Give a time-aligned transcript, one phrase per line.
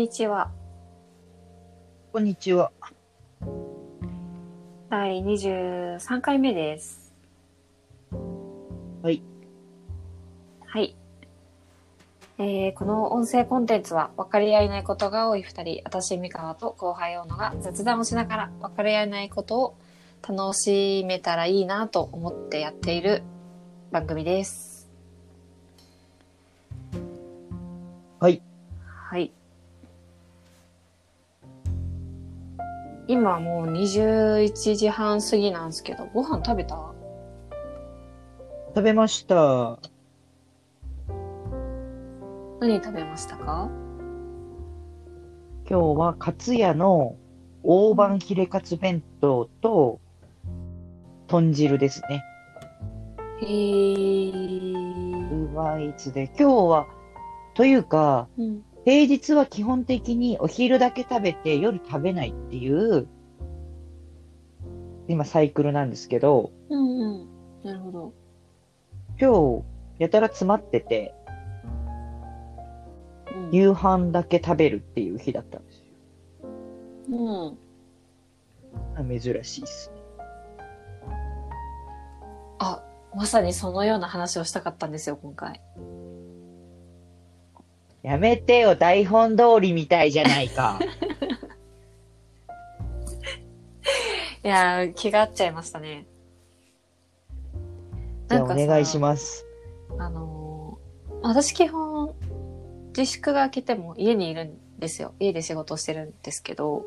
[0.00, 0.50] にちは。
[2.10, 2.72] こんにちは。
[4.88, 7.12] 第23回目です。
[9.02, 9.22] はい。
[10.64, 10.96] はい。
[12.38, 19.76] えーこの音声コンテンツは分かり合えないことが多い二人、私、三河と後輩大野が雑談をしながら分かり合えないことを
[20.26, 23.22] 楽しめたらいいなと思ってやっている
[23.92, 24.88] 番組です。
[28.18, 28.40] はい。
[29.10, 29.34] はい。
[33.10, 36.78] 今もう21時半過ぎなんですけど、ご飯食べた？
[38.68, 39.80] 食べました。
[42.60, 43.68] 何食べましたか？
[45.68, 47.16] 今日は、かつやの
[47.64, 49.98] 大判ヒレカツ弁当と、
[51.26, 52.22] 豚汁ですね。
[53.42, 54.30] へー。
[55.32, 56.86] ウーバーイーツで、今日は、
[57.54, 58.62] というか、うん。
[58.84, 63.06] 平日は基本的にお昼だけ食べて夜食べないっていう、
[65.08, 67.28] 今サイクルなんですけど、うんうん。
[67.62, 68.12] なるほど。
[69.20, 69.64] 今日、
[69.98, 71.14] やたら詰まってて、
[73.34, 73.50] うん。
[73.52, 75.82] 夕飯だけ食べるっていう日だったんです
[77.10, 79.20] うん。
[79.20, 80.00] 珍しいですね。
[82.60, 82.82] あ、
[83.14, 85.60] まさにそのような話をしたかったんですよ、今回。
[88.02, 90.78] やめてよ、台本通りみたいじゃないか。
[94.42, 96.06] いやー、気が合っちゃいましたね。
[98.28, 99.44] じゃあお願いします。
[99.98, 100.40] あのー
[101.22, 102.14] 私基本、
[102.96, 105.12] 自粛が明けても家にいるんですよ。
[105.20, 106.86] 家で仕事をしてるんですけど、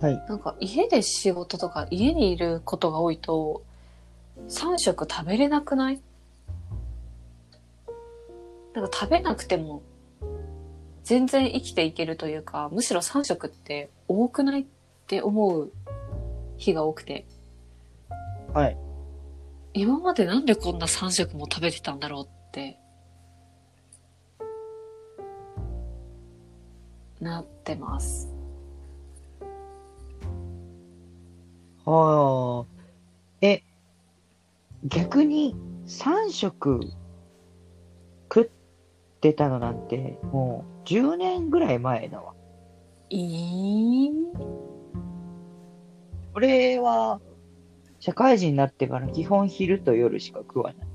[0.00, 0.16] はい。
[0.28, 3.62] なんか家で仕事とか家にいることが多いと、
[4.48, 6.00] 3食食べれなくない？
[8.74, 9.82] なんか食べなくても
[11.04, 14.64] 全然生きていけるというか、むしろ3食って多くないっ
[15.06, 15.70] て思う
[16.56, 17.24] 日が多くて、
[18.52, 18.76] はい。
[19.74, 22.78] 今までなんでこんな3食も食べてたんだろうって、
[27.20, 28.32] なってます。
[31.84, 32.84] はあ。
[33.42, 33.62] え、
[34.84, 35.54] 逆に
[35.86, 37.03] 3食食
[39.30, 42.34] ってたのなんて、もう10年ぐらい前だわ。
[43.08, 44.10] いい
[46.34, 47.20] 俺は、
[48.00, 50.88] 社会人になってから基本昼と夜しか食わない。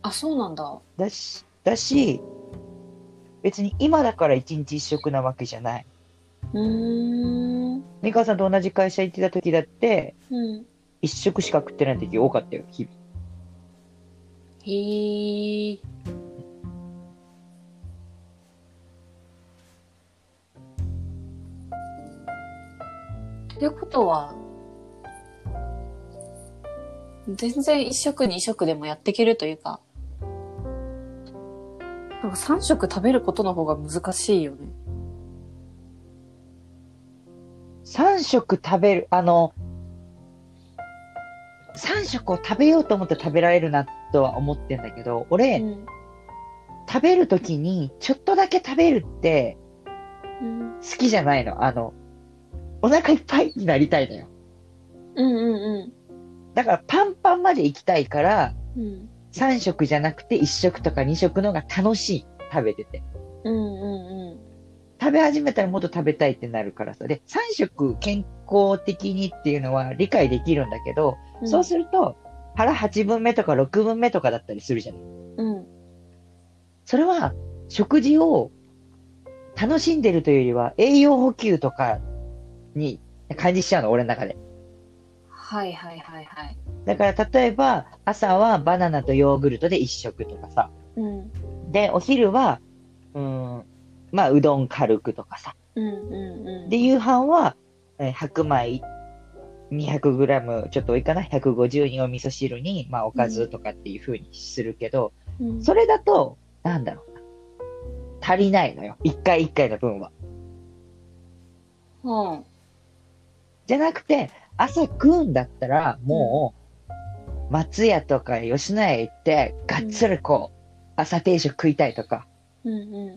[0.00, 0.80] あ、そうなんだ。
[0.96, 2.22] だし、だし、
[3.42, 5.86] 別に今だから1日1食なわけじゃない。
[6.54, 7.84] うーん。
[8.00, 10.66] 美川さんと同じ会社行ってた時だって、うん。
[11.02, 12.94] 1食しか食ってない時多かったよ、日々。
[14.66, 16.23] へえ。
[23.56, 24.34] ってことは、
[27.28, 29.80] 全然一食二食でもやっていけるというか、
[32.22, 34.68] なんか三食食べることの方が難しいよね。
[37.84, 39.52] 3食食べる、あの、
[41.76, 45.86] 3食を食べようと思って食べられるなとは思ってんだけど、俺、うん。
[46.86, 49.56] 食べるときにちょっとだけ食べるって
[50.42, 51.64] うん好きじゃないの。
[51.64, 51.94] あの、
[52.84, 54.26] お腹いっぱいになりたいのよ。
[55.16, 55.92] うんうん
[56.52, 58.82] だからパンパンまで行きたいから、うん。
[58.82, 59.08] うん。
[59.32, 62.26] 3食じゃなくて1食とか2食の方が楽しい。
[62.52, 63.02] 食べてて。
[63.44, 64.38] うんうん
[65.00, 67.06] 食べ始めたらもっと食べたいってなるからさ。
[67.06, 71.48] で、3食健康的にっていうのは理解できるんだけど、うん。
[71.48, 72.16] そうすると
[72.54, 75.02] 腹8分目とか6分目とかだったりするじゃない。
[75.38, 75.66] うん。
[76.84, 77.32] それは
[77.68, 78.50] 食事を
[79.56, 81.98] 楽しんでるというよりは栄養補給とか
[82.74, 83.00] に
[83.36, 84.36] 感じしちゃうの、俺の中で。
[85.28, 86.56] はいはいはいはい。
[86.86, 90.70] だから例えば朝はバナナとヨーグルトで1食とかさ。
[90.96, 91.72] うん。
[91.72, 92.60] で、お昼は、
[93.14, 93.64] うーん、
[94.12, 95.54] まあうどん軽くとかさ。
[95.74, 96.68] うんうんうん。
[96.68, 97.56] で、夕飯は、
[97.98, 98.80] えー白米
[99.70, 107.20] 200g ちょっと多いかな ?150 にお味噌汁に、まあおかずとかっていう風にするけど、うん、それだと、なんだろうな。
[108.20, 108.96] 足りないのよ。
[109.02, 110.10] 一回一回の分は。
[112.04, 112.44] うん。
[113.66, 116.54] じゃなくて、朝食うんだったら、も
[117.48, 122.26] う、松屋とか吉野家行って、がっつりこう、朝定食食いたいとか、
[122.64, 123.16] うんうん。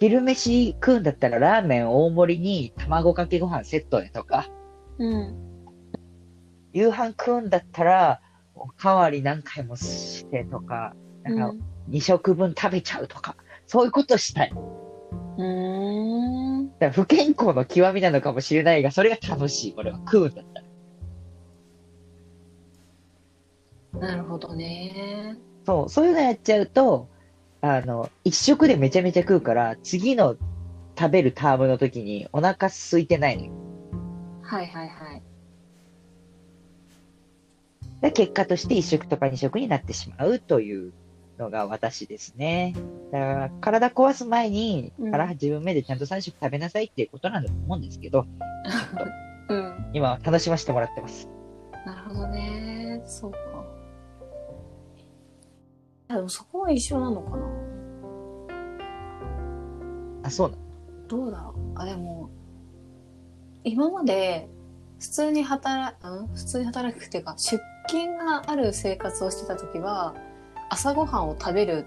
[0.00, 4.48] 昼飯食うんだったらラーメン大盛りに卵かけご飯セットでとか、
[4.98, 5.34] うん。
[6.72, 8.20] 夕飯食うんだったら、
[8.54, 11.54] おかわり何回もしてとか、なんか
[11.90, 13.36] 2食分食べちゃうとか、
[13.66, 14.52] そういうことしたい。
[15.38, 16.68] うーん。
[16.68, 19.74] だから不健康の極みなのかもしれないが、それが楽しい。
[19.76, 20.60] 俺は食うんだった
[24.00, 24.08] ら。
[24.08, 25.36] なるほどね。
[25.66, 27.08] そう、そういうのやっちゃうと、
[27.60, 30.36] あの、一食でめちゃめちゃ食うから、次の
[30.98, 33.52] 食べるタームの時にお腹空いてないのよ。
[34.42, 35.22] はいはいはい。
[38.00, 40.92] で結果として一食とか二食になってしまうという
[41.38, 42.74] のが私ですね。
[43.12, 48.24] だから体壊す前に、うんから自分目でちゃんと3食食べなさいっていうことなんだと思うんですけど、
[49.48, 49.90] うん。
[49.92, 51.28] 今は楽しませてもらってます。
[51.86, 53.02] なるほどね。
[53.06, 53.38] そうか。
[56.08, 57.46] でもそこは一緒なのかな？
[60.24, 60.62] あ、そうなの
[61.08, 61.54] どうだろう？
[61.76, 62.30] あ、でも、
[63.64, 64.48] 今まで、
[65.00, 66.28] 普通に働、うん？
[66.28, 70.14] 普通に働くっていうか、出勤がある生活をしてた時は、
[70.74, 71.86] 朝ごはんを食べる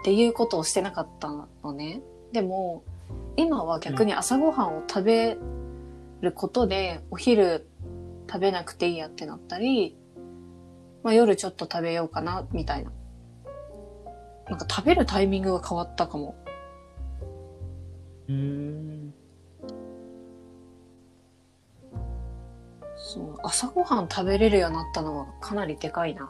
[0.00, 1.30] っていうことをしてなかった
[1.64, 2.02] のね。
[2.32, 2.84] でも、
[3.36, 5.38] 今は逆に朝ごはんを食べ
[6.20, 7.66] ることで、お昼
[8.30, 9.96] 食べなくていいやってなったり、
[11.02, 12.92] まあ夜ちょっと食べようかな、みたいな。
[14.50, 16.34] なんか食べるタイミングが変わったかも。
[18.28, 19.14] うーん。
[22.94, 26.28] そう、朝ごはん食べれるようになったのはかなりでかいな。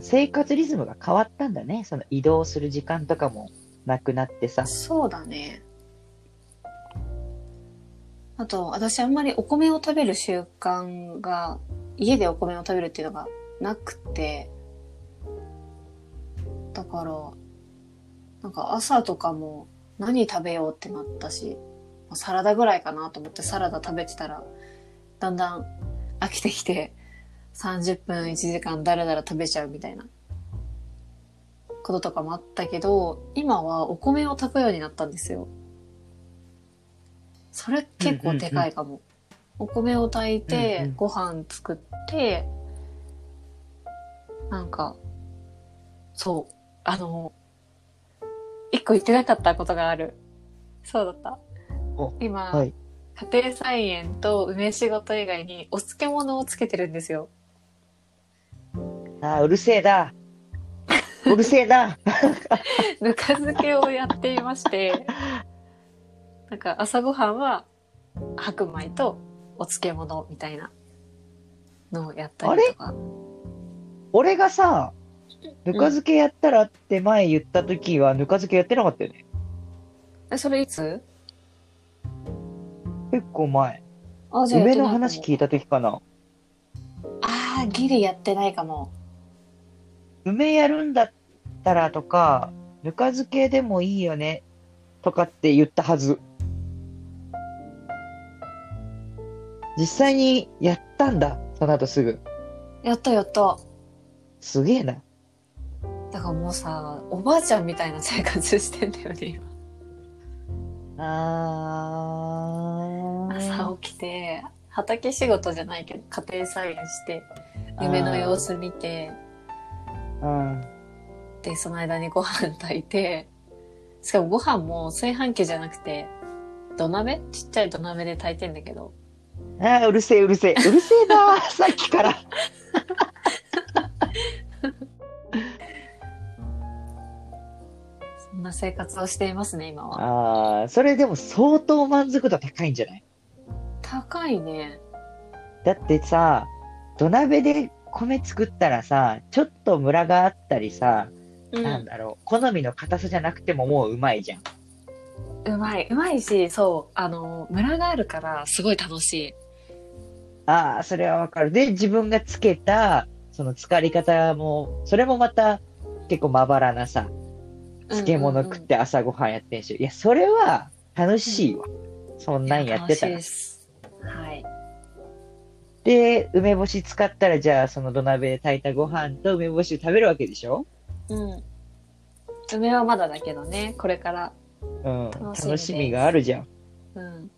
[0.00, 1.84] 生活リズムが変わったんだね。
[1.84, 3.50] その移動する時間とかも
[3.86, 4.66] なくなってさ。
[4.66, 5.62] そうだね。
[8.36, 11.58] あと、私あんまりお米を食べる習慣が、
[11.96, 13.26] 家でお米を食べるっていうのが
[13.60, 14.50] なくて、
[16.72, 17.32] だから、
[18.42, 19.66] なんか朝とかも
[19.98, 21.56] 何食べようってなったし、
[22.14, 24.44] サラダぐらいかなと思ってサラダ食べてたら、
[25.18, 25.66] だんだん
[26.20, 26.92] 飽きてきて、
[27.58, 30.06] 30分1時間だらだら食べちゃうみたいな
[31.82, 35.48] こととかもあったけど、今はお米を炊くようになったんですよ。
[37.50, 39.00] それ結構でかいかも。
[39.58, 42.46] お米を炊いて、ご飯作って、
[44.50, 44.94] なんか、
[46.14, 47.32] そう、あの、
[48.70, 50.14] 一個言ってなかったことがある。
[50.84, 51.38] そうだった
[51.96, 52.12] お。
[52.20, 52.72] 今、はい。
[53.32, 57.28] 家庭菜園と梅仕事以外にお漬物をつけてるんですよ。
[59.20, 60.12] あー、うるせえだ。
[61.26, 61.98] うるせえだ。
[63.00, 65.06] ぬか漬けをやっていまして、
[66.50, 67.64] なんか朝ごはんは
[68.36, 69.18] 白米と
[69.58, 70.70] お漬物みたいな
[71.92, 72.94] のをやったりとか。
[74.12, 74.92] 俺がさ、
[75.64, 79.24] ぬか漬けやったらって前言った時は、ぬか漬けやってなかったよね。
[80.30, 81.02] え、それいつ？
[83.10, 83.82] 結構前。
[84.30, 86.00] あ、じゃあ梅の話聞いた時かな。
[87.20, 88.90] ああ、ギリやってないかも。
[90.30, 91.12] 梅やるんだっ
[91.64, 92.52] たらとか、
[92.82, 94.42] ぬか漬けでもいいよね、
[95.02, 96.20] とかって言ったはず。
[99.78, 102.18] 実際にやったんだ、その後すぐ。
[102.82, 103.58] やったやった。
[104.40, 104.94] すげえな。
[106.12, 111.04] だからもうさ、おばあちゃんみたいな生活してんだよね、今。
[111.04, 113.36] あー。
[113.36, 117.22] 朝起きて、畑仕事じゃないけど、家庭菜園して、
[117.80, 119.12] 夢の様子見て、
[120.22, 120.60] うん。
[121.42, 123.28] で、その間にご飯炊いて、
[124.02, 126.06] しかもご飯も炊飯器じゃなくて、
[126.76, 127.20] 土鍋？
[127.32, 128.92] ちっちゃい土鍋で炊いてんだけど、
[129.60, 130.52] あー、うるせえ、うるせえ。
[130.52, 132.14] うるせえな、 さっきから。
[138.30, 140.60] そんな生活をしていますね、今は。
[140.62, 143.02] あー、それでも相当満足度高いんじゃない？
[143.82, 144.80] 高いね。
[145.64, 146.46] だってさ、
[146.98, 151.08] 土鍋で米作ったらさ、ちょっとムラがあったりさ、
[151.52, 151.84] うなんん。
[151.84, 154.42] だろう、好みの硬さじゃなくてももううまいじゃん。
[155.46, 155.88] うまい。
[155.90, 159.34] うまいし、そう、あの、ムラがあるから、すごい楽しい。
[160.46, 161.50] ああ、それはわかる。
[161.50, 165.60] で、自分がつけた、その浸かり方も、それもまた
[166.08, 167.08] 結構まばらなさ、
[167.88, 171.64] 漬物食って朝ごはんやってんし、いや、それは楽しいわ。
[172.18, 173.30] そんなんやってたら楽しいで。
[173.30, 173.57] す。
[175.88, 175.96] はい。
[175.96, 180.66] で、梅干し使ったら、じゃあその土鍋で炊いたご飯と梅干しを食べるわけでしょ？
[181.08, 181.42] うん。
[182.54, 184.32] 梅はまだだけどね、これから。
[184.62, 185.10] うん。
[185.10, 186.48] 楽しみがあるじゃん。
[186.94, 187.30] うん。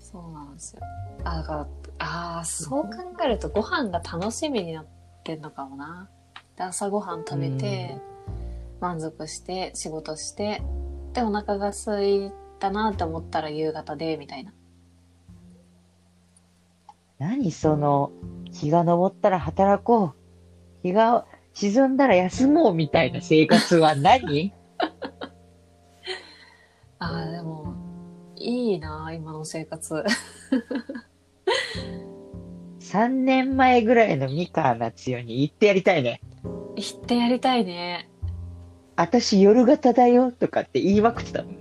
[0.00, 0.82] そうなんですよ。
[1.24, 2.90] あ、だから、ああ、そう考
[3.24, 4.86] えるとご飯が楽しみになっ
[5.22, 6.08] てんのかもな。
[6.56, 7.96] で、朝ごはん食べて、
[8.80, 10.62] 満足して、仕事して、
[11.12, 14.52] で、お腹が空いたなって思ったら夕方で、みたいな。
[17.18, 18.12] 何その、
[18.50, 20.14] 日が昇ったら働こう。
[20.82, 24.52] 日が沈んだら休もうみたいな生活は何？
[27.00, 27.74] ああ、でも、
[28.36, 30.04] いいな、今の生活。
[32.80, 36.20] ?3 年前ぐらいの三河夏代に言ってやりたいね。
[36.76, 38.08] 言ってやりたいね。
[38.94, 41.57] 私夜型だよとかって言いまくってたもん。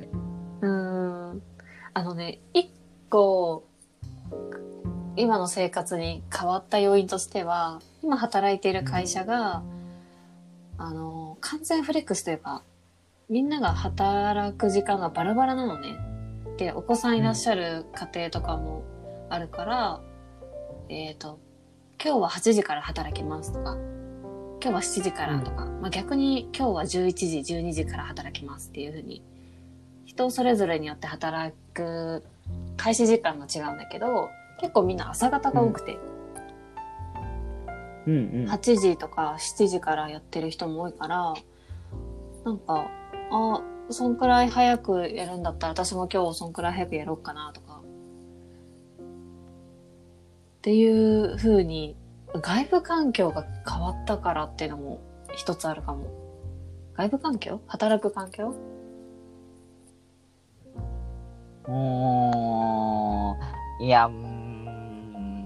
[1.97, 2.69] あのね、一
[3.09, 3.67] 個、
[5.15, 9.63] 今の生活に変わった要因としては、今働いている会社が、
[10.77, 12.61] あの、完全フレックスというか、
[13.29, 15.97] みんなが働く時間がバラバラなのね。
[16.57, 18.83] で、お子さんいらっしゃる家庭とかも
[19.31, 19.99] あるから、
[20.89, 21.39] えっ、と、
[21.99, 23.75] 今日は8時から働きますとか、
[24.61, 29.23] 今日は7時からとか、まあ逆に今日は11時、12時から働きますっていうふうに、
[30.07, 32.23] 人それぞれによって働く
[32.77, 35.99] 開始時間が違うんだけど、結構みんな朝方が多くて、
[38.07, 38.49] うんうん。
[38.49, 41.33] 8時とか7時からやってる人も多いから、
[42.45, 42.89] なんか、
[43.31, 47.75] あ、そんくらい早くやるんだったら私も今日そんくらい早くやろうかなとか。
[47.75, 47.79] っ
[50.61, 51.97] ていう風に、
[52.33, 55.01] 外部環境が変わったからっていうのも
[55.35, 56.07] 一つあるかも。
[56.95, 57.59] 外部環境？
[57.67, 58.55] 働く環境？
[61.67, 61.73] うー
[63.81, 63.85] ん。
[63.85, 65.45] いや、うーん。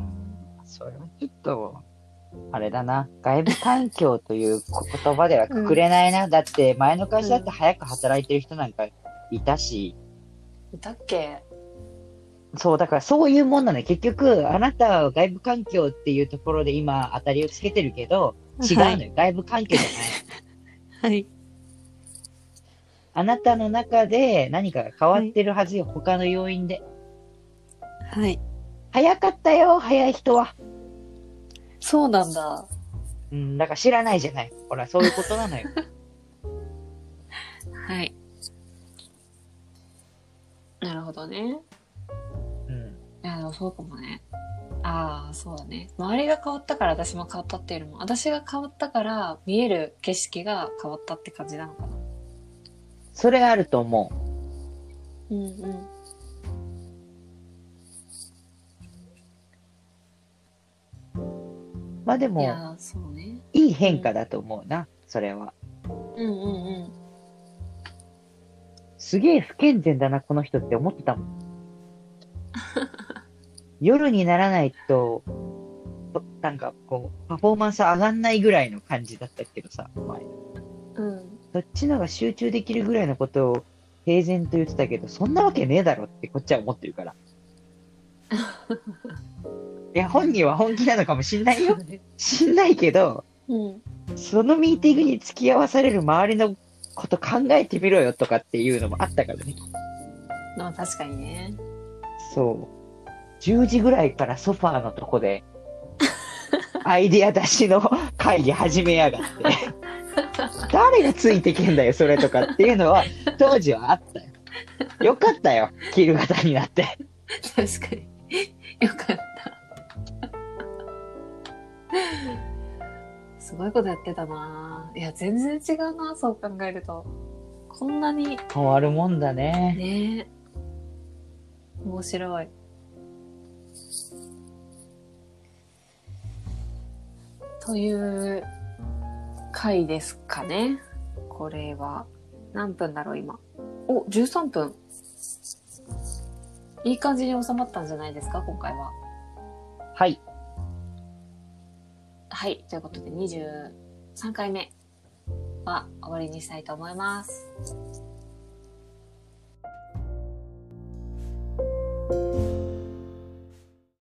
[0.63, 1.83] それはちょっと、
[2.51, 3.09] あれだな。
[3.21, 4.61] 外部環境という
[5.03, 6.27] 言葉ではくくれないな。
[6.27, 8.85] だって、前の会社だって早く働いてる人なんか
[9.31, 9.95] いたし、
[10.73, 11.43] いたっけ？
[12.57, 13.85] そう、だからそういうもんなのよ。
[13.85, 19.11] 結局、あなたは外部環境っていうところで今当たりをつけてるけど、違うのよ。
[19.15, 21.13] 外部環境じゃない。
[21.13, 21.27] はい。
[23.13, 25.85] あなたの中で何かが変わってるはずよ。
[25.85, 26.81] 他の要因で。
[28.11, 28.39] はい。
[28.91, 30.55] 早かったよ、早い人は。
[31.79, 32.65] そうなんだ。
[33.31, 34.51] うん、だから知らないじゃない。
[34.69, 35.69] ほら、そういうことなのよ。
[37.87, 38.13] はい。
[40.81, 41.59] なるほどね。
[42.67, 42.97] うん。
[43.23, 44.21] いや、でもそうかもね。
[44.83, 45.89] ああ、そうだね。
[45.97, 52.00] 周りが変わったから私も変わったっていうよりも、私が変わったから見える景色が変わったって感じなのかな。
[53.13, 54.11] それあると思
[55.29, 55.33] う。
[55.33, 56.01] うんうん。
[62.05, 63.41] まあでも、いや、そうね。
[63.53, 65.53] いい変化だと思うな、それは。
[66.17, 66.91] うんうんうん。
[68.97, 71.39] すげえ不健全だな、この人って思ってたもん。
[73.79, 75.23] 夜にならないと、
[76.13, 80.21] となんかこう、パフォーマンス上がんないぐらいの感じだったけどさ、前。
[81.53, 81.61] うん。
[81.61, 83.63] そっちのが集中できるぐらいのことを
[84.05, 87.15] 平然と言ってたけど、そんなわけねえだろってこっちは思ってるから。
[89.93, 91.77] いや、本人は本気なのかもしんないよ。
[92.17, 93.81] しんないけど、うん。
[94.15, 96.55] そのミーティングに付き合わされる周りの
[96.95, 99.55] こと考えてみろよとかっていうのもあったからね。
[100.57, 101.53] まあ確かにね。
[102.33, 102.81] そう。
[103.41, 105.43] 10時ぐらいからソファーのとこで、
[106.83, 107.81] アイディア出しの
[108.17, 109.27] 会議始めやがって。
[111.01, 113.03] 誰がついてけんだよ、それとかっていうのは、
[113.39, 114.25] 当時はあったよ。
[115.01, 116.85] よかったよ、着る型になって。
[117.55, 118.07] 確かに。
[118.79, 119.23] よかった。
[123.39, 127.05] すごいことやってたないや、全然違うな、そう考えると。
[127.67, 129.75] こんなに、変わるもんだね。
[129.77, 130.27] ね
[131.83, 132.47] 面白い。
[137.65, 138.43] という
[139.51, 140.79] 回ですかね。
[141.41, 142.05] これは。
[142.53, 143.39] 何分だろう、今。
[143.87, 144.75] お、13分。
[146.83, 148.91] いい感じに収まったんじゃないですか、今回は。
[149.95, 150.21] はい。
[152.29, 152.63] はい。
[152.69, 153.71] ということで、23
[154.33, 154.71] 回目
[155.65, 157.51] は終わりにしたいと思います。